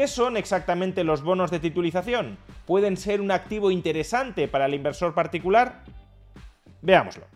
¿Qué 0.00 0.08
son 0.08 0.38
exactamente 0.38 1.04
los 1.04 1.22
bonos 1.22 1.50
de 1.50 1.60
titulización? 1.60 2.38
¿Pueden 2.64 2.96
ser 2.96 3.20
un 3.20 3.30
activo 3.30 3.70
interesante 3.70 4.48
para 4.48 4.64
el 4.64 4.72
inversor 4.72 5.12
particular? 5.12 5.84
Veámoslo. 6.80 7.26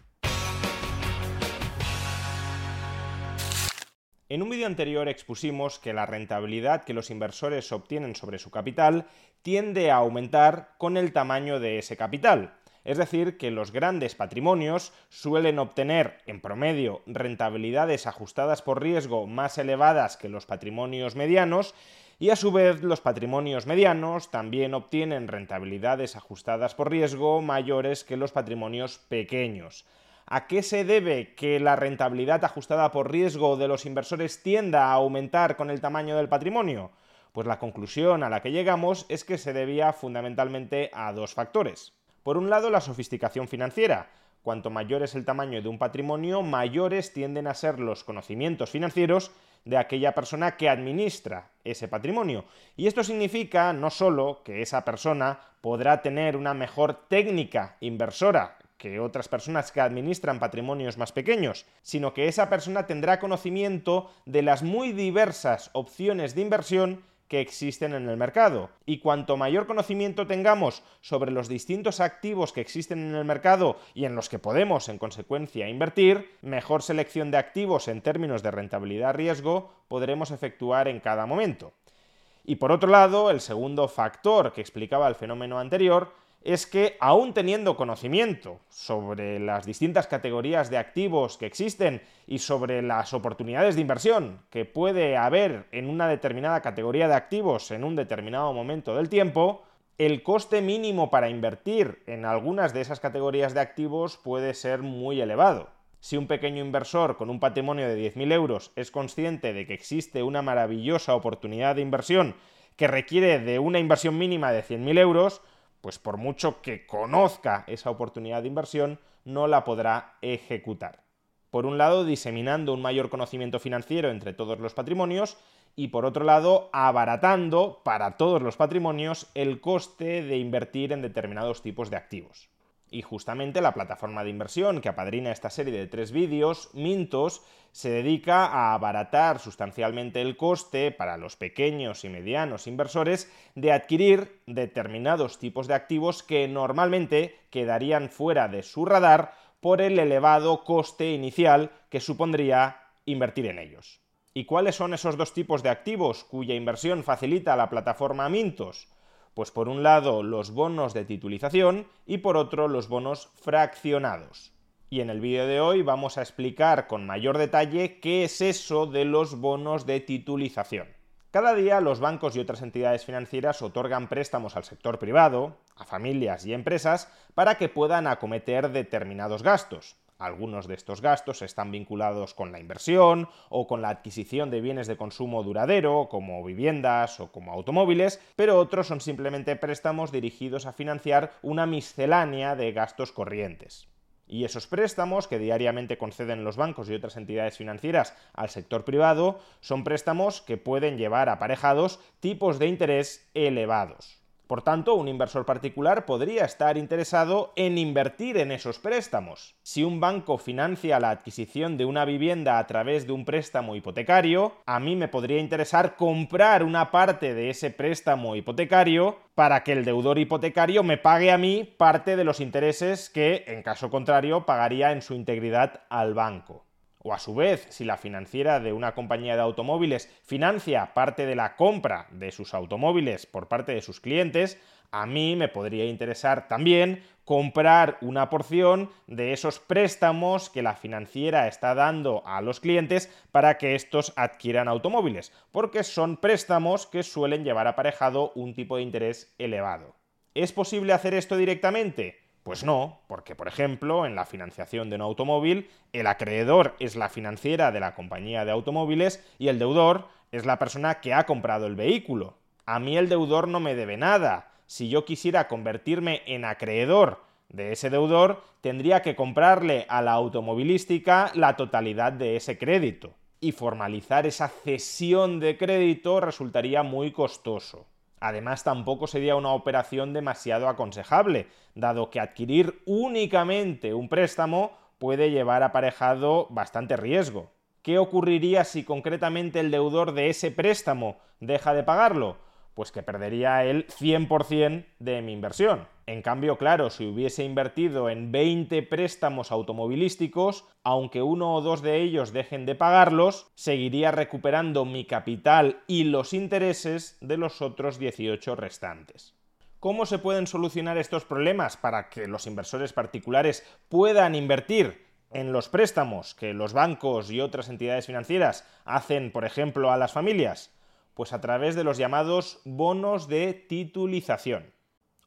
En 4.31 4.41
un 4.41 4.49
vídeo 4.49 4.67
anterior 4.67 5.11
expusimos 5.11 5.79
que 5.79 5.93
la 5.93 6.07
rentabilidad 6.07 6.85
que 6.85 6.95
los 6.95 7.11
inversores 7.11 7.71
obtienen 7.71 8.17
sobre 8.17 8.39
su 8.39 8.51
capital 8.51 9.09
tiende 9.43 9.91
a 9.91 9.97
aumentar 9.97 10.71
con 10.79 10.97
el 10.97 11.13
tamaño 11.13 11.61
de 11.61 11.79
ese 11.79 11.99
capital. 11.99 12.55
Es 12.83 12.97
decir, 12.97 13.37
que 13.37 13.51
los 13.51 13.73
grandes 13.73 14.15
patrimonios 14.15 14.95
suelen 15.11 15.59
obtener 15.59 16.17
en 16.25 16.41
promedio 16.41 17.03
rentabilidades 17.07 18.07
ajustadas 18.07 18.63
por 18.63 18.83
riesgo 18.83 19.27
más 19.27 19.59
elevadas 19.59 20.17
que 20.17 20.31
los 20.31 20.47
patrimonios 20.47 21.15
medianos 21.15 21.75
y 22.19 22.31
a 22.31 22.37
su 22.37 22.53
vez 22.53 22.83
los 22.83 23.01
patrimonios 23.01 23.67
medianos 23.67 24.31
también 24.31 24.75
obtienen 24.75 25.29
rentabilidades 25.29 26.17
ajustadas 26.17 26.75
por 26.75 26.91
riesgo 26.91 27.43
mayores 27.43 28.05
que 28.05 28.17
los 28.17 28.33
patrimonios 28.33 28.99
pequeños. 28.99 29.85
¿A 30.27 30.47
qué 30.47 30.63
se 30.63 30.85
debe 30.85 31.35
que 31.35 31.61
la 31.61 31.77
rentabilidad 31.77 32.45
ajustada 32.45 32.91
por 32.93 33.11
riesgo 33.11 33.57
de 33.57 33.69
los 33.69 33.85
inversores 33.85 34.43
tienda 34.43 34.87
a 34.87 34.93
aumentar 34.93 35.57
con 35.57 35.71
el 35.71 35.81
tamaño 35.81 36.17
del 36.17 36.29
patrimonio? 36.29 36.93
Pues 37.33 37.47
la 37.47 37.59
conclusión 37.59 38.23
a 38.23 38.31
la 38.31 38.41
que 38.41 38.53
llegamos 38.53 39.07
es 39.09 39.25
que 39.25 39.37
se 39.37 39.53
debía 39.53 39.93
fundamentalmente 39.93 40.91
a 40.95 41.13
dos 41.13 41.35
factores. 41.35 41.93
Por 42.25 42.39
un 42.39 42.49
lado, 42.49 42.71
la 42.71 42.81
sofisticación 42.81 43.49
financiera. 43.49 44.09
Cuanto 44.43 44.71
mayor 44.71 45.03
es 45.03 45.15
el 45.15 45.27
tamaño 45.27 45.61
de 45.61 45.69
un 45.69 45.79
patrimonio, 45.79 46.41
mayores 46.41 47.13
tienden 47.13 47.47
a 47.47 47.53
ser 47.55 47.79
los 47.79 48.03
conocimientos 48.03 48.71
financieros 48.71 49.31
de 49.67 49.77
aquella 49.77 50.15
persona 50.15 50.57
que 50.57 50.71
administra 50.71 51.51
ese 51.65 51.87
patrimonio. 51.87 52.47
Y 52.77 52.87
esto 52.87 53.05
significa 53.05 53.75
no 53.75 53.91
solo 53.91 54.41
que 54.43 54.63
esa 54.63 54.87
persona 54.87 55.39
podrá 55.61 56.01
tener 56.01 56.37
una 56.39 56.55
mejor 56.55 57.09
técnica 57.09 57.77
inversora 57.81 58.57
que 58.79 59.01
otras 59.01 59.29
personas 59.29 59.71
que 59.71 59.83
administran 59.83 60.39
patrimonios 60.39 60.97
más 60.97 61.13
pequeños, 61.13 61.67
sino 61.83 62.15
que 62.15 62.29
esa 62.29 62.49
persona 62.49 62.87
tendrá 62.87 63.21
conocimiento 63.21 64.11
de 64.25 64.41
las 64.41 64.63
muy 64.63 64.93
diversas 64.93 65.69
opciones 65.75 66.35
de 66.35 66.43
inversión 66.43 67.05
que 67.29 67.41
existen 67.41 67.95
en 67.95 68.09
el 68.09 68.17
mercado. 68.17 68.71
Y 68.87 68.99
cuanto 68.99 69.37
mayor 69.37 69.67
conocimiento 69.67 70.27
tengamos 70.27 70.83
sobre 71.01 71.31
los 71.31 71.49
distintos 71.49 72.01
activos 72.01 72.53
que 72.53 72.61
existen 72.61 72.99
en 72.99 73.15
el 73.15 73.25
mercado 73.25 73.79
y 73.95 74.05
en 74.05 74.15
los 74.15 74.29
que 74.29 74.39
podemos, 74.39 74.89
en 74.89 74.99
consecuencia, 74.99 75.69
invertir, 75.69 76.37
mejor 76.43 76.83
selección 76.83 77.31
de 77.31 77.39
activos 77.39 77.89
en 77.89 78.03
términos 78.03 78.43
de 78.43 78.51
rentabilidad-riesgo 78.51 79.71
podremos 79.89 80.31
efectuar 80.31 80.89
en 80.89 81.01
cada 81.01 81.27
momento. 81.27 81.73
Y 82.45 82.57
por 82.57 82.73
otro 82.73 82.91
lado, 82.91 83.31
el 83.31 83.41
segundo 83.41 83.89
factor 83.89 84.53
que 84.53 84.61
explicaba 84.61 85.09
el 85.09 85.15
fenómeno 85.15 85.59
anterior 85.59 86.13
es 86.45 86.67
que 86.67 86.97
aún 87.01 87.33
teniendo 87.33 87.77
conocimiento 87.77 88.61
sobre 88.69 89.41
las 89.41 89.65
distintas 89.65 90.07
categorías 90.07 90.69
de 90.69 90.77
activos 90.77 91.39
que 91.39 91.47
existen 91.47 92.03
y 92.27 92.39
sobre 92.39 92.83
las 92.83 93.15
oportunidades 93.15 93.75
de 93.75 93.81
inversión 93.81 94.43
que 94.51 94.67
puede 94.67 95.17
haber 95.17 95.67
en 95.73 95.89
una 95.89 96.07
determinada 96.07 96.61
categoría 96.61 97.09
de 97.09 97.15
activos 97.15 97.71
en 97.71 97.83
un 97.83 97.97
determinado 97.97 98.53
momento 98.53 98.95
del 98.95 99.09
tiempo, 99.09 99.63
el 99.97 100.23
coste 100.23 100.61
mínimo 100.61 101.09
para 101.09 101.31
invertir 101.31 102.03
en 102.07 102.27
algunas 102.27 102.75
de 102.75 102.83
esas 102.83 103.01
categorías 103.01 103.55
de 103.55 103.61
activos 103.61 104.19
puede 104.19 104.53
ser 104.53 104.83
muy 104.83 105.21
elevado. 105.23 105.71
Si 106.01 106.19
un 106.19 106.27
pequeño 106.27 106.63
inversor 106.63 107.17
con 107.17 107.31
un 107.31 107.41
patrimonio 107.41 107.89
de 107.89 108.13
10.000 108.13 108.33
euros 108.33 108.73
es 108.77 108.91
consciente 108.91 109.55
de 109.55 109.67
que 109.67 109.73
existe 109.73 110.23
una 110.23 110.43
maravillosa 110.43 111.15
oportunidad 111.15 111.77
de 111.77 111.81
inversión 111.81 112.35
que 112.77 112.89
requiere 112.89 113.39
de 113.39 113.59
una 113.59 113.79
inversión 113.79 114.19
mínima 114.19 114.53
de 114.53 114.63
100.000 114.63 114.99
euros, 114.99 115.41
pues 115.85 115.99
por 115.99 116.17
mucho 116.17 116.63
que 116.63 116.87
conozca 116.87 117.65
esa 117.67 117.91
oportunidad 117.91 118.41
de 118.41 118.49
inversión, 118.49 118.99
no 119.27 119.47
la 119.47 119.65
podrá 119.65 120.15
ejecutar. 120.23 121.03
Por 121.51 121.67
un 121.67 121.77
lado, 121.77 122.07
diseminando 122.07 122.73
un 122.73 122.81
mayor 122.81 123.11
conocimiento 123.11 123.61
financiero 123.61 124.09
entre 124.09 124.33
todos 124.33 124.59
los 124.61 124.73
patrimonios 124.73 125.37
y 125.77 125.89
por 125.89 126.07
otro 126.07 126.25
lado, 126.25 126.71
abaratando 126.73 127.83
para 127.85 128.17
todos 128.17 128.41
los 128.41 128.57
patrimonios 128.57 129.31
el 129.35 129.61
coste 129.61 130.23
de 130.23 130.39
invertir 130.39 130.91
en 130.91 131.03
determinados 131.03 131.61
tipos 131.61 131.91
de 131.91 131.99
activos. 131.99 132.49
Y 132.95 133.03
justamente 133.03 133.61
la 133.61 133.75
plataforma 133.75 134.23
de 134.23 134.31
inversión 134.31 134.81
que 134.81 134.89
apadrina 134.89 135.33
esta 135.33 135.51
serie 135.51 135.77
de 135.77 135.89
tres 135.89 136.13
vídeos, 136.13 136.71
Mintos, 136.75 137.43
se 137.73 137.91
dedica 137.91 138.47
a 138.47 138.73
abaratar 138.73 139.41
sustancialmente 139.41 140.21
el 140.23 140.37
coste 140.37 140.93
para 140.93 141.17
los 141.17 141.35
pequeños 141.35 142.05
y 142.05 142.09
medianos 142.09 142.69
inversores 142.69 143.29
de 143.57 143.73
adquirir 143.73 144.41
determinados 144.47 145.41
tipos 145.41 145.67
de 145.67 145.75
activos 145.75 146.23
que 146.23 146.47
normalmente 146.47 147.37
quedarían 147.51 148.11
fuera 148.11 148.47
de 148.47 148.63
su 148.63 148.85
radar 148.85 149.33
por 149.59 149.81
el 149.81 149.99
elevado 149.99 150.63
coste 150.63 151.11
inicial 151.11 151.73
que 151.91 151.99
supondría 151.99 152.93
invertir 153.07 153.47
en 153.47 153.59
ellos. 153.59 154.03
¿Y 154.35 154.45
cuáles 154.45 154.77
son 154.77 154.95
esos 154.95 155.17
dos 155.17 155.35
tipos 155.35 155.65
de 155.65 155.71
activos 155.71 156.23
cuya 156.23 156.55
inversión 156.55 157.03
facilita 157.03 157.57
la 157.57 157.69
plataforma 157.71 158.29
Mintos? 158.29 158.87
Pues 159.35 159.51
por 159.51 159.69
un 159.69 159.83
lado 159.83 160.23
los 160.23 160.53
bonos 160.53 160.95
de 160.95 161.05
titulización 161.05 161.89
y 162.07 162.19
por 162.19 162.37
otro 162.37 162.69
los 162.69 162.89
bonos 162.89 163.31
fraccionados. 163.35 164.53
Y 164.91 165.01
en 165.01 165.11
el 165.11 165.21
vídeo 165.21 165.47
de 165.47 165.61
hoy 165.61 165.83
vamos 165.83 166.19
a 166.19 166.23
explicar 166.23 166.87
con 166.87 167.05
mayor 167.05 167.37
detalle 167.37 167.99
qué 167.99 168.25
es 168.25 168.41
eso 168.41 168.87
de 168.87 169.05
los 169.05 169.41
bonos 169.41 169.87
de 169.87 169.99
titulización. 170.01 170.87
Cada 171.33 171.53
día 171.55 171.81
los 171.81 171.99
bancos 171.99 172.37
y 172.37 172.39
otras 172.39 172.63
entidades 172.63 173.05
financieras 173.05 173.61
otorgan 173.61 174.07
préstamos 174.07 174.55
al 174.55 174.63
sector 174.63 175.01
privado, 175.01 175.57
a 175.75 175.85
familias 175.85 176.47
y 176.47 176.55
empresas, 176.55 177.11
para 177.35 177.57
que 177.57 177.69
puedan 177.69 178.07
acometer 178.07 178.71
determinados 178.71 179.43
gastos. 179.43 179.97
Algunos 180.19 180.69
de 180.69 180.75
estos 180.75 181.01
gastos 181.01 181.43
están 181.43 181.73
vinculados 181.73 182.35
con 182.35 182.53
la 182.53 182.61
inversión 182.61 183.29
o 183.49 183.67
con 183.67 183.83
la 183.83 183.89
adquisición 183.89 184.51
de 184.51 184.61
bienes 184.61 184.87
de 184.87 184.97
consumo 184.97 185.43
duradero, 185.43 186.09
como 186.09 186.45
viviendas 186.45 187.19
o 187.19 187.33
como 187.33 187.53
automóviles, 187.53 188.21
pero 188.37 188.59
otros 188.59 188.87
son 188.87 189.01
simplemente 189.01 189.57
préstamos 189.57 190.13
dirigidos 190.13 190.67
a 190.67 190.73
financiar 190.73 191.33
una 191.43 191.67
miscelánea 191.67 192.55
de 192.55 192.73
gastos 192.73 193.11
corrientes. 193.11 193.89
Y 194.27 194.45
esos 194.45 194.67
préstamos 194.67 195.29
que 195.29 195.39
diariamente 195.39 195.99
conceden 195.99 196.45
los 196.45 196.57
bancos 196.57 196.89
y 196.89 196.95
otras 196.95 197.17
entidades 197.17 197.59
financieras 197.59 198.17
al 198.33 198.49
sector 198.49 198.85
privado 198.85 199.41
son 199.61 199.85
préstamos 199.85 200.41
que 200.41 200.57
pueden 200.57 200.97
llevar 200.97 201.29
aparejados 201.29 202.01
tipos 202.21 202.59
de 202.59 202.69
interés 202.69 203.29
elevados. 203.35 204.24
Por 204.55 204.63
tanto, 204.63 204.95
un 204.95 205.09
inversor 205.09 205.45
particular 205.45 206.07
podría 206.07 206.45
estar 206.45 206.79
interesado 206.79 207.53
en 207.57 207.77
invertir 207.77 208.37
en 208.37 208.53
esos 208.53 208.79
préstamos. 208.79 209.57
Si 209.65 209.83
un 209.83 209.99
banco 209.99 210.39
financia 210.39 211.01
la 211.01 211.11
adquisición 211.11 211.77
de 211.77 211.85
una 211.87 212.05
vivienda 212.05 212.61
a 212.61 212.67
través 212.69 213.05
de 213.05 213.13
un 213.13 213.25
préstamo 213.25 213.75
hipotecario, 213.75 214.53
a 214.65 214.79
mí 214.79 214.95
me 214.95 215.09
podría 215.09 215.41
interesar 215.41 215.97
comprar 215.97 216.63
una 216.63 216.93
parte 216.93 217.35
de 217.35 217.51
ese 217.51 217.73
préstamo 217.73 218.37
hipotecario 218.37 219.19
para 219.35 219.65
que 219.65 219.73
el 219.73 219.85
deudor 219.85 220.21
hipotecario 220.21 220.85
me 220.85 220.99
pague 220.99 221.33
a 221.33 221.37
mí 221.37 221.65
parte 221.77 222.15
de 222.15 222.23
los 222.23 222.39
intereses 222.39 223.11
que, 223.11 223.43
en 223.49 223.65
caso 223.65 223.91
contrario, 223.91 224.47
pagaría 224.47 224.93
en 224.93 225.03
su 225.03 225.15
integridad 225.15 225.81
al 225.89 226.15
banco. 226.15 226.65
O 227.07 227.13
a 227.13 227.19
su 227.19 227.35
vez, 227.35 227.67
si 227.69 227.85
la 227.85 227.99
financiera 227.99 228.61
de 228.61 228.73
una 228.73 228.95
compañía 228.95 229.37
de 229.37 229.43
automóviles 229.43 230.09
financia 230.25 230.95
parte 230.95 231.27
de 231.27 231.35
la 231.35 231.55
compra 231.55 232.07
de 232.11 232.33
sus 232.33 232.55
automóviles 232.55 233.27
por 233.27 233.47
parte 233.47 233.75
de 233.75 233.83
sus 233.83 234.01
clientes, 234.01 234.59
a 234.91 235.05
mí 235.05 235.37
me 235.37 235.49
podría 235.49 235.85
interesar 235.85 236.49
también 236.49 237.03
comprar 237.27 237.99
una 238.01 238.31
porción 238.31 238.91
de 239.07 239.35
esos 239.35 239.59
préstamos 239.59 240.49
que 240.49 240.63
la 240.63 240.77
financiera 240.77 241.47
está 241.47 241.75
dando 241.75 242.23
a 242.25 242.41
los 242.41 242.59
clientes 242.59 243.13
para 243.33 243.59
que 243.59 243.75
estos 243.75 244.15
adquieran 244.17 244.67
automóviles, 244.67 245.31
porque 245.53 245.85
son 245.85 246.17
préstamos 246.17 246.87
que 246.87 247.03
suelen 247.03 247.45
llevar 247.45 247.67
aparejado 247.67 248.33
un 248.35 248.55
tipo 248.55 248.77
de 248.77 248.83
interés 248.83 249.35
elevado. 249.37 249.95
¿Es 250.33 250.53
posible 250.53 250.95
hacer 250.95 251.13
esto 251.13 251.37
directamente? 251.37 252.24
Pues 252.45 252.63
no, 252.63 253.01
porque 253.09 253.35
por 253.35 253.49
ejemplo, 253.49 254.05
en 254.05 254.15
la 254.15 254.27
financiación 254.27 254.91
de 254.91 254.97
un 254.97 255.01
automóvil, 255.01 255.71
el 255.95 256.07
acreedor 256.07 256.77
es 256.79 256.95
la 256.95 257.09
financiera 257.09 257.73
de 257.73 257.81
la 257.81 257.95
compañía 257.95 258.45
de 258.45 258.53
automóviles 258.53 259.25
y 259.39 259.49
el 259.49 259.59
deudor 259.59 260.09
es 260.31 260.45
la 260.45 260.59
persona 260.59 261.01
que 261.01 261.15
ha 261.15 261.25
comprado 261.25 261.67
el 261.67 261.75
vehículo. 261.75 262.37
A 262.67 262.79
mí 262.81 262.99
el 262.99 263.09
deudor 263.09 263.49
no 263.49 263.61
me 263.61 263.75
debe 263.75 263.97
nada. 263.97 264.53
Si 264.67 264.91
yo 264.91 265.07
quisiera 265.07 265.49
convertirme 265.49 266.21
en 266.27 266.45
acreedor 266.45 267.23
de 267.49 267.73
ese 267.73 267.89
deudor, 267.89 268.43
tendría 268.61 269.01
que 269.01 269.17
comprarle 269.17 269.87
a 269.89 270.03
la 270.03 270.13
automovilística 270.13 271.31
la 271.35 271.57
totalidad 271.57 272.13
de 272.13 272.37
ese 272.37 272.59
crédito. 272.59 273.15
Y 273.41 273.53
formalizar 273.53 274.27
esa 274.27 274.49
cesión 274.49 275.41
de 275.41 275.57
crédito 275.57 276.21
resultaría 276.21 276.83
muy 276.83 277.11
costoso. 277.11 277.87
Además, 278.27 278.65
tampoco 278.65 279.07
sería 279.07 279.37
una 279.37 279.53
operación 279.53 280.15
demasiado 280.15 280.67
aconsejable, 280.67 281.47
dado 281.75 282.09
que 282.09 282.21
adquirir 282.21 282.81
únicamente 282.87 283.93
un 283.93 284.09
préstamo 284.09 284.73
puede 284.99 285.31
llevar 285.31 285.63
aparejado 285.63 286.47
bastante 286.49 286.97
riesgo. 286.97 287.51
¿Qué 287.83 287.99
ocurriría 287.99 288.65
si 288.65 288.83
concretamente 288.83 289.61
el 289.61 289.71
deudor 289.71 290.15
de 290.15 290.31
ese 290.31 290.51
préstamo 290.51 291.19
deja 291.41 291.75
de 291.75 291.83
pagarlo? 291.83 292.39
Pues 292.75 292.91
que 292.93 293.03
perdería 293.03 293.65
el 293.65 293.87
100% 293.87 294.85
de 294.99 295.23
mi 295.23 295.33
inversión. 295.33 295.87
En 296.07 296.21
cambio, 296.21 296.59
claro, 296.59 296.91
si 296.91 297.07
hubiese 297.07 297.45
invertido 297.45 298.11
en 298.11 298.31
20 298.31 298.83
préstamos 298.83 299.51
automovilísticos, 299.53 300.67
aunque 300.83 301.23
uno 301.23 301.55
o 301.55 301.63
dos 301.63 301.81
de 301.81 302.03
ellos 302.03 302.33
dejen 302.33 302.67
de 302.67 302.75
pagarlos, 302.75 303.47
seguiría 303.55 304.11
recuperando 304.11 304.85
mi 304.85 305.07
capital 305.07 305.83
y 305.87 306.05
los 306.05 306.35
intereses 306.35 307.17
de 307.21 307.39
los 307.39 307.63
otros 307.63 307.99
18 307.99 308.55
restantes. 308.55 309.35
¿Cómo 309.81 310.05
se 310.05 310.19
pueden 310.19 310.47
solucionar 310.47 310.99
estos 310.99 311.25
problemas 311.25 311.77
para 311.77 312.09
que 312.09 312.27
los 312.27 312.47
inversores 312.47 312.93
particulares 312.93 313.65
puedan 313.89 314.35
invertir 314.35 315.05
en 315.31 315.53
los 315.53 315.69
préstamos 315.69 316.35
que 316.35 316.55
los 316.55 316.73
bancos 316.73 317.31
y 317.31 317.41
otras 317.41 317.69
entidades 317.69 318.07
financieras 318.07 318.67
hacen, 318.85 319.31
por 319.31 319.45
ejemplo, 319.45 319.91
a 319.91 319.97
las 319.97 320.13
familias? 320.13 320.74
Pues 321.15 321.33
a 321.33 321.41
través 321.41 321.75
de 321.75 321.85
los 321.85 321.97
llamados 321.97 322.61
bonos 322.65 323.29
de 323.29 323.55
titulización. 323.55 324.73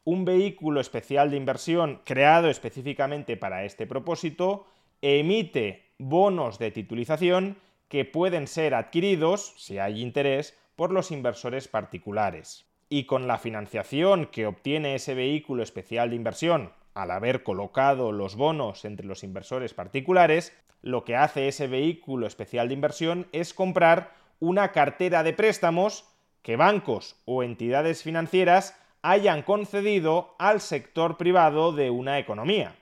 Un 0.04 0.26
vehículo 0.26 0.80
especial 0.80 1.32
de 1.32 1.38
inversión 1.38 2.02
creado 2.06 2.50
específicamente 2.50 3.36
para 3.38 3.66
este 3.66 3.88
propósito 3.88 4.68
emite 5.02 5.94
bonos 5.98 6.60
de 6.60 6.72
titulización 6.72 7.58
que 7.88 8.06
pueden 8.06 8.48
ser 8.48 8.74
adquiridos, 8.74 9.54
si 9.58 9.80
hay 9.80 10.02
interés, 10.02 10.58
por 10.76 10.92
los 10.92 11.12
inversores 11.12 11.68
particulares. 11.68 12.66
Y 12.90 13.06
con 13.06 13.28
la 13.28 13.38
financiación 13.38 14.28
que 14.28 14.46
obtiene 14.46 14.96
ese 14.96 15.14
vehículo 15.14 15.64
especial 15.64 16.10
de 16.10 16.16
inversión 16.16 16.72
al 16.94 17.12
haber 17.12 17.44
colocado 17.44 18.12
los 18.12 18.36
bonos 18.36 18.84
entre 18.86 19.06
los 19.06 19.24
inversores 19.24 19.74
particulares, 19.74 20.58
lo 20.82 21.04
que 21.04 21.16
hace 21.16 21.48
ese 21.48 21.68
vehículo 21.68 22.28
especial 22.28 22.70
de 22.70 22.74
inversión 22.74 23.28
es 23.32 23.54
comprar 23.54 24.16
una 24.40 24.72
cartera 24.72 25.24
de 25.24 25.34
préstamos 25.34 26.06
que 26.42 26.56
bancos 26.56 27.16
o 27.26 27.44
entidades 27.44 28.04
financieras 28.04 28.80
hayan 29.02 29.42
concedido 29.42 30.36
al 30.40 30.62
sector 30.62 31.18
privado 31.18 31.72
de 31.72 31.90
una 31.90 32.20
economía. 32.20 32.76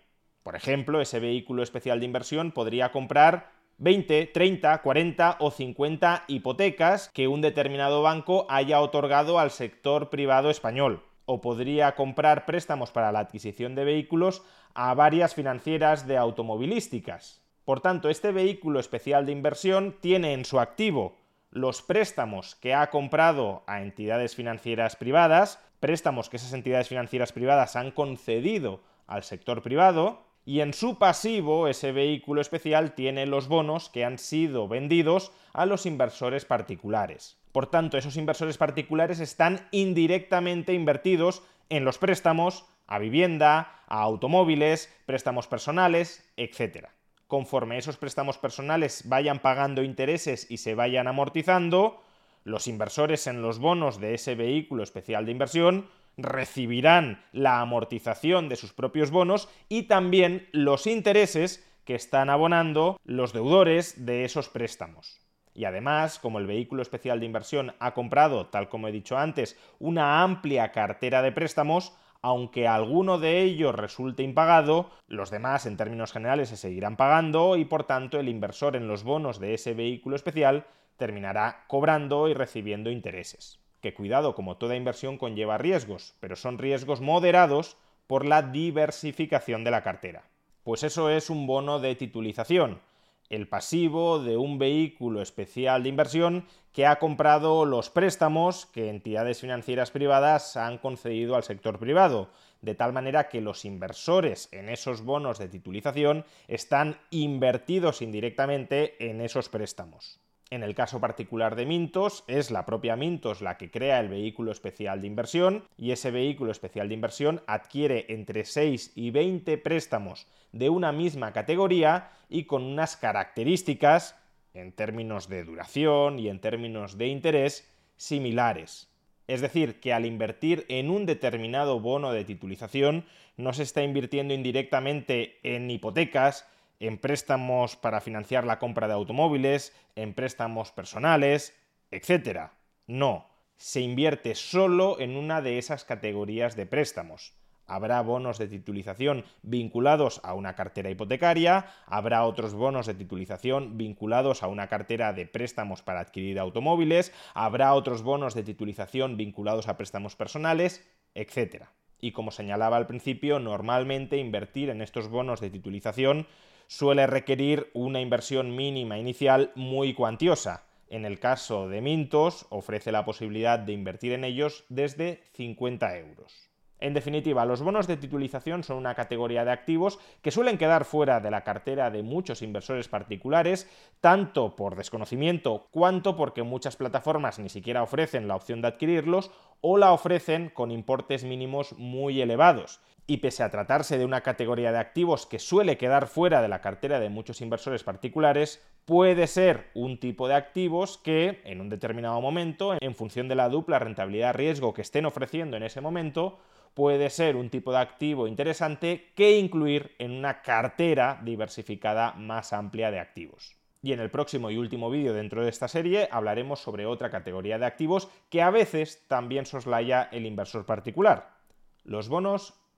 Por 0.43 0.55
ejemplo, 0.55 1.01
ese 1.01 1.19
vehículo 1.19 1.63
especial 1.63 1.99
de 1.99 2.05
inversión 2.05 2.51
podría 2.51 2.91
comprar 2.91 3.51
20, 3.77 4.27
30, 4.27 4.81
40 4.81 5.37
o 5.39 5.51
50 5.51 6.23
hipotecas 6.27 7.09
que 7.09 7.27
un 7.27 7.41
determinado 7.41 8.01
banco 8.01 8.45
haya 8.49 8.79
otorgado 8.79 9.39
al 9.39 9.51
sector 9.51 10.09
privado 10.09 10.49
español 10.49 11.03
o 11.25 11.41
podría 11.41 11.95
comprar 11.95 12.45
préstamos 12.45 12.91
para 12.91 13.11
la 13.11 13.19
adquisición 13.19 13.75
de 13.75 13.83
vehículos 13.83 14.43
a 14.75 14.93
varias 14.93 15.33
financieras 15.33 16.07
de 16.07 16.17
automovilísticas. 16.17 17.41
Por 17.65 17.81
tanto, 17.81 18.09
este 18.09 18.31
vehículo 18.31 18.79
especial 18.79 19.25
de 19.25 19.31
inversión 19.31 19.97
tiene 19.99 20.33
en 20.33 20.45
su 20.45 20.59
activo 20.59 21.17
los 21.55 21.81
préstamos 21.81 22.55
que 22.55 22.73
ha 22.73 22.89
comprado 22.89 23.63
a 23.65 23.81
entidades 23.81 24.35
financieras 24.35 24.97
privadas, 24.97 25.57
préstamos 25.79 26.29
que 26.29 26.35
esas 26.35 26.51
entidades 26.51 26.89
financieras 26.89 27.31
privadas 27.31 27.77
han 27.77 27.91
concedido 27.91 28.81
al 29.07 29.23
sector 29.23 29.61
privado, 29.61 30.21
y 30.43 30.59
en 30.59 30.73
su 30.73 30.99
pasivo 30.99 31.69
ese 31.69 31.93
vehículo 31.93 32.41
especial 32.41 32.93
tiene 32.93 33.25
los 33.25 33.47
bonos 33.47 33.89
que 33.89 34.03
han 34.03 34.19
sido 34.19 34.67
vendidos 34.67 35.31
a 35.53 35.65
los 35.65 35.85
inversores 35.85 36.43
particulares. 36.43 37.37
Por 37.53 37.67
tanto, 37.67 37.97
esos 37.97 38.17
inversores 38.17 38.57
particulares 38.57 39.21
están 39.21 39.65
indirectamente 39.71 40.73
invertidos 40.73 41.41
en 41.69 41.85
los 41.85 41.97
préstamos 41.97 42.65
a 42.85 42.99
vivienda, 42.99 43.81
a 43.87 44.01
automóviles, 44.01 44.93
préstamos 45.05 45.47
personales, 45.47 46.29
etc. 46.35 46.89
Conforme 47.27 47.77
esos 47.77 47.97
préstamos 47.97 48.37
personales 48.37 49.03
vayan 49.07 49.39
pagando 49.39 49.83
intereses 49.83 50.49
y 50.49 50.57
se 50.57 50.75
vayan 50.75 51.07
amortizando, 51.07 52.01
los 52.43 52.67
inversores 52.67 53.25
en 53.25 53.41
los 53.41 53.57
bonos 53.57 53.99
de 53.99 54.13
ese 54.13 54.35
vehículo 54.35 54.83
especial 54.83 55.25
de 55.25 55.31
inversión 55.31 55.89
recibirán 56.17 57.23
la 57.31 57.59
amortización 57.59 58.47
de 58.47 58.55
sus 58.55 58.73
propios 58.73 59.11
bonos 59.11 59.49
y 59.67 59.83
también 59.83 60.47
los 60.51 60.87
intereses 60.87 61.65
que 61.83 61.95
están 61.95 62.29
abonando 62.29 62.99
los 63.03 63.33
deudores 63.33 64.05
de 64.05 64.25
esos 64.25 64.49
préstamos. 64.49 65.19
Y 65.53 65.65
además, 65.65 66.19
como 66.19 66.39
el 66.39 66.47
vehículo 66.47 66.81
especial 66.81 67.19
de 67.19 67.25
inversión 67.25 67.73
ha 67.79 67.93
comprado, 67.93 68.47
tal 68.47 68.69
como 68.69 68.87
he 68.87 68.91
dicho 68.91 69.17
antes, 69.17 69.57
una 69.79 70.21
amplia 70.21 70.71
cartera 70.71 71.21
de 71.21 71.31
préstamos, 71.31 71.93
aunque 72.25 72.67
alguno 72.67 73.19
de 73.19 73.43
ellos 73.43 73.75
resulte 73.75 74.23
impagado, 74.23 74.89
los 75.07 75.29
demás 75.29 75.67
en 75.67 75.77
términos 75.77 76.11
generales 76.11 76.49
se 76.49 76.57
seguirán 76.57 76.97
pagando 76.97 77.55
y 77.55 77.65
por 77.65 77.83
tanto 77.83 78.19
el 78.19 78.29
inversor 78.29 78.75
en 78.75 78.87
los 78.87 79.03
bonos 79.03 79.39
de 79.39 79.53
ese 79.53 79.75
vehículo 79.75 80.15
especial 80.15 80.65
terminará 80.97 81.65
cobrando 81.67 82.27
y 82.27 82.33
recibiendo 82.33 82.89
intereses. 82.89 83.59
Que 83.79 83.93
cuidado, 83.93 84.33
como 84.33 84.57
toda 84.57 84.75
inversión 84.75 85.19
conlleva 85.19 85.59
riesgos, 85.59 86.15
pero 86.19 86.35
son 86.35 86.57
riesgos 86.57 86.99
moderados 86.99 87.77
por 88.07 88.25
la 88.25 88.41
diversificación 88.41 89.63
de 89.63 89.69
la 89.69 89.83
cartera. 89.83 90.23
Pues 90.63 90.81
eso 90.81 91.11
es 91.11 91.29
un 91.29 91.45
bono 91.45 91.77
de 91.77 91.93
titulización 91.93 92.81
el 93.29 93.47
pasivo 93.47 94.19
de 94.19 94.37
un 94.37 94.59
vehículo 94.59 95.21
especial 95.21 95.83
de 95.83 95.89
inversión 95.89 96.45
que 96.71 96.85
ha 96.85 96.99
comprado 96.99 97.65
los 97.65 97.89
préstamos 97.89 98.65
que 98.65 98.89
entidades 98.89 99.39
financieras 99.39 99.91
privadas 99.91 100.57
han 100.57 100.77
concedido 100.77 101.35
al 101.35 101.43
sector 101.43 101.79
privado, 101.79 102.29
de 102.61 102.75
tal 102.75 102.91
manera 102.91 103.29
que 103.29 103.41
los 103.41 103.63
inversores 103.63 104.49
en 104.51 104.69
esos 104.69 105.03
bonos 105.03 105.37
de 105.37 105.47
titulización 105.47 106.25
están 106.47 106.99
invertidos 107.11 108.01
indirectamente 108.01 108.95
en 109.09 109.21
esos 109.21 109.49
préstamos. 109.49 110.24
En 110.51 110.61
el 110.61 110.75
caso 110.75 110.99
particular 110.99 111.55
de 111.55 111.65
Mintos, 111.65 112.23
es 112.27 112.51
la 112.51 112.65
propia 112.65 112.95
Mintos 112.95 113.41
la 113.41 113.57
que 113.57 113.71
crea 113.71 113.99
el 113.99 114.09
vehículo 114.09 114.51
especial 114.51 115.01
de 115.01 115.07
inversión 115.07 115.63
y 115.75 115.91
ese 115.91 116.11
vehículo 116.11 116.51
especial 116.51 116.87
de 116.87 116.93
inversión 116.93 117.41
adquiere 117.47 118.05
entre 118.09 118.45
6 118.45 118.93
y 118.95 119.09
20 119.09 119.57
préstamos 119.57 120.27
de 120.51 120.69
una 120.69 120.91
misma 120.91 121.33
categoría 121.33 122.11
y 122.29 122.43
con 122.43 122.63
unas 122.63 122.95
características, 122.95 124.15
en 124.53 124.71
términos 124.71 125.27
de 125.27 125.43
duración 125.43 126.19
y 126.19 126.29
en 126.29 126.39
términos 126.39 126.97
de 126.97 127.07
interés, 127.07 127.69
similares. 127.97 128.87
Es 129.27 129.41
decir, 129.41 129.79
que 129.79 129.93
al 129.93 130.05
invertir 130.05 130.65
en 130.69 130.91
un 130.91 131.07
determinado 131.07 131.79
bono 131.79 132.11
de 132.11 132.23
titulización 132.23 133.05
no 133.35 133.51
se 133.53 133.63
está 133.63 133.81
invirtiendo 133.81 134.35
indirectamente 134.35 135.39
en 135.41 135.69
hipotecas, 135.71 136.47
en 136.79 136.97
préstamos 136.97 137.75
para 137.75 138.01
financiar 138.01 138.45
la 138.45 138.59
compra 138.59 138.87
de 138.87 138.93
automóviles, 138.93 139.75
en 139.95 140.13
préstamos 140.13 140.71
personales, 140.71 141.55
etc. 141.91 142.51
No, 142.87 143.27
se 143.57 143.81
invierte 143.81 144.35
solo 144.35 144.99
en 144.99 145.15
una 145.15 145.41
de 145.41 145.57
esas 145.57 145.85
categorías 145.85 146.55
de 146.55 146.65
préstamos. 146.65 147.33
Habrá 147.67 148.01
bonos 148.01 148.37
de 148.37 148.47
titulización 148.47 149.25
vinculados 149.41 150.21
a 150.23 150.35
una 150.35 150.53
cartera 150.53 150.91
hipotecaria, 150.91 151.65
habrá 151.87 152.23
otros 152.23 152.53
bonos 152.53 152.85
de 152.85 152.93
titulización 152.93 153.75
vinculados 153.75 154.43
a 154.43 154.47
una 154.47 154.67
cartera 154.67 155.13
de 155.13 155.25
préstamos 155.25 155.81
para 155.81 156.01
adquirir 156.01 156.37
automóviles, 156.37 157.11
habrá 157.33 157.73
otros 157.73 158.03
bonos 158.03 158.35
de 158.35 158.43
titulización 158.43 159.17
vinculados 159.17 159.67
a 159.67 159.77
préstamos 159.77 160.15
personales, 160.15 160.87
etc. 161.15 161.65
Y 162.01 162.11
como 162.11 162.31
señalaba 162.31 162.77
al 162.77 162.87
principio, 162.87 163.39
normalmente 163.39 164.17
invertir 164.17 164.69
en 164.69 164.81
estos 164.81 165.07
bonos 165.07 165.41
de 165.41 165.49
titulización 165.49 166.27
suele 166.67 167.07
requerir 167.07 167.69
una 167.73 168.01
inversión 168.01 168.55
mínima 168.55 168.97
inicial 168.97 169.51
muy 169.55 169.93
cuantiosa. 169.93 170.63
En 170.89 171.05
el 171.05 171.19
caso 171.19 171.67
de 171.67 171.81
Mintos, 171.81 172.45
ofrece 172.49 172.91
la 172.91 173.05
posibilidad 173.05 173.59
de 173.59 173.73
invertir 173.73 174.13
en 174.13 174.23
ellos 174.23 174.65
desde 174.69 175.23
50 175.33 175.97
euros. 175.97 176.49
En 176.85 176.93
definitiva, 176.93 177.45
los 177.45 177.63
bonos 177.63 177.87
de 177.87 177.97
titulización 177.97 178.63
son 178.63 178.77
una 178.77 178.93
categoría 178.93 179.43
de 179.43 179.49
activos 179.49 179.97
que 180.21 180.29
suelen 180.29 180.59
quedar 180.59 180.85
fuera 180.85 181.19
de 181.19 181.31
la 181.31 181.43
cartera 181.43 181.89
de 181.89 182.03
muchos 182.03 182.43
inversores 182.43 182.87
particulares, 182.89 183.67
tanto 184.01 184.55
por 184.55 184.75
desconocimiento 184.75 185.65
cuanto 185.71 186.15
porque 186.15 186.43
muchas 186.43 186.75
plataformas 186.75 187.39
ni 187.39 187.49
siquiera 187.49 187.81
ofrecen 187.81 188.27
la 188.27 188.35
opción 188.35 188.61
de 188.61 188.67
adquirirlos 188.67 189.31
o 189.61 189.77
la 189.77 189.93
ofrecen 189.93 190.49
con 190.49 190.69
importes 190.69 191.23
mínimos 191.23 191.73
muy 191.73 192.21
elevados 192.21 192.81
y 193.07 193.17
pese 193.17 193.43
a 193.43 193.51
tratarse 193.51 193.97
de 193.97 194.05
una 194.05 194.21
categoría 194.21 194.71
de 194.71 194.79
activos 194.79 195.25
que 195.25 195.39
suele 195.39 195.77
quedar 195.77 196.07
fuera 196.07 196.41
de 196.41 196.47
la 196.47 196.61
cartera 196.61 196.99
de 196.99 197.09
muchos 197.09 197.41
inversores 197.41 197.83
particulares, 197.83 198.65
puede 198.85 199.27
ser 199.27 199.69
un 199.73 199.99
tipo 199.99 200.27
de 200.27 200.35
activos 200.35 200.97
que 200.97 201.41
en 201.45 201.61
un 201.61 201.69
determinado 201.69 202.19
momento, 202.21 202.75
en 202.79 202.95
función 202.95 203.27
de 203.27 203.35
la 203.35 203.49
dupla 203.49 203.79
rentabilidad-riesgo 203.79 204.73
que 204.73 204.81
estén 204.81 205.05
ofreciendo 205.05 205.57
en 205.57 205.63
ese 205.63 205.81
momento, 205.81 206.39
puede 206.73 207.09
ser 207.09 207.35
un 207.35 207.49
tipo 207.49 207.71
de 207.71 207.79
activo 207.79 208.27
interesante 208.27 209.11
que 209.15 209.37
incluir 209.37 209.95
en 209.97 210.11
una 210.11 210.41
cartera 210.41 211.21
diversificada 211.23 212.13
más 212.13 212.53
amplia 212.53 212.91
de 212.91 212.99
activos. 212.99 213.55
Y 213.81 213.93
en 213.93 213.99
el 213.99 214.09
próximo 214.09 214.49
y 214.49 214.57
último 214.57 214.89
vídeo 214.89 215.13
dentro 215.13 215.43
de 215.43 215.49
esta 215.49 215.67
serie 215.67 216.09
hablaremos 216.11 216.59
sobre 216.59 216.87
otra 216.87 217.11
categoría 217.11 217.59
de 217.59 217.67
activos 217.67 218.09
que 218.29 218.41
a 218.41 218.49
veces 218.49 219.05
también 219.07 219.45
soslaya 219.45 220.09
el 220.11 220.25
inversor 220.25 220.65
particular, 220.65 221.35
los 221.83 222.09
bonos 222.09 222.55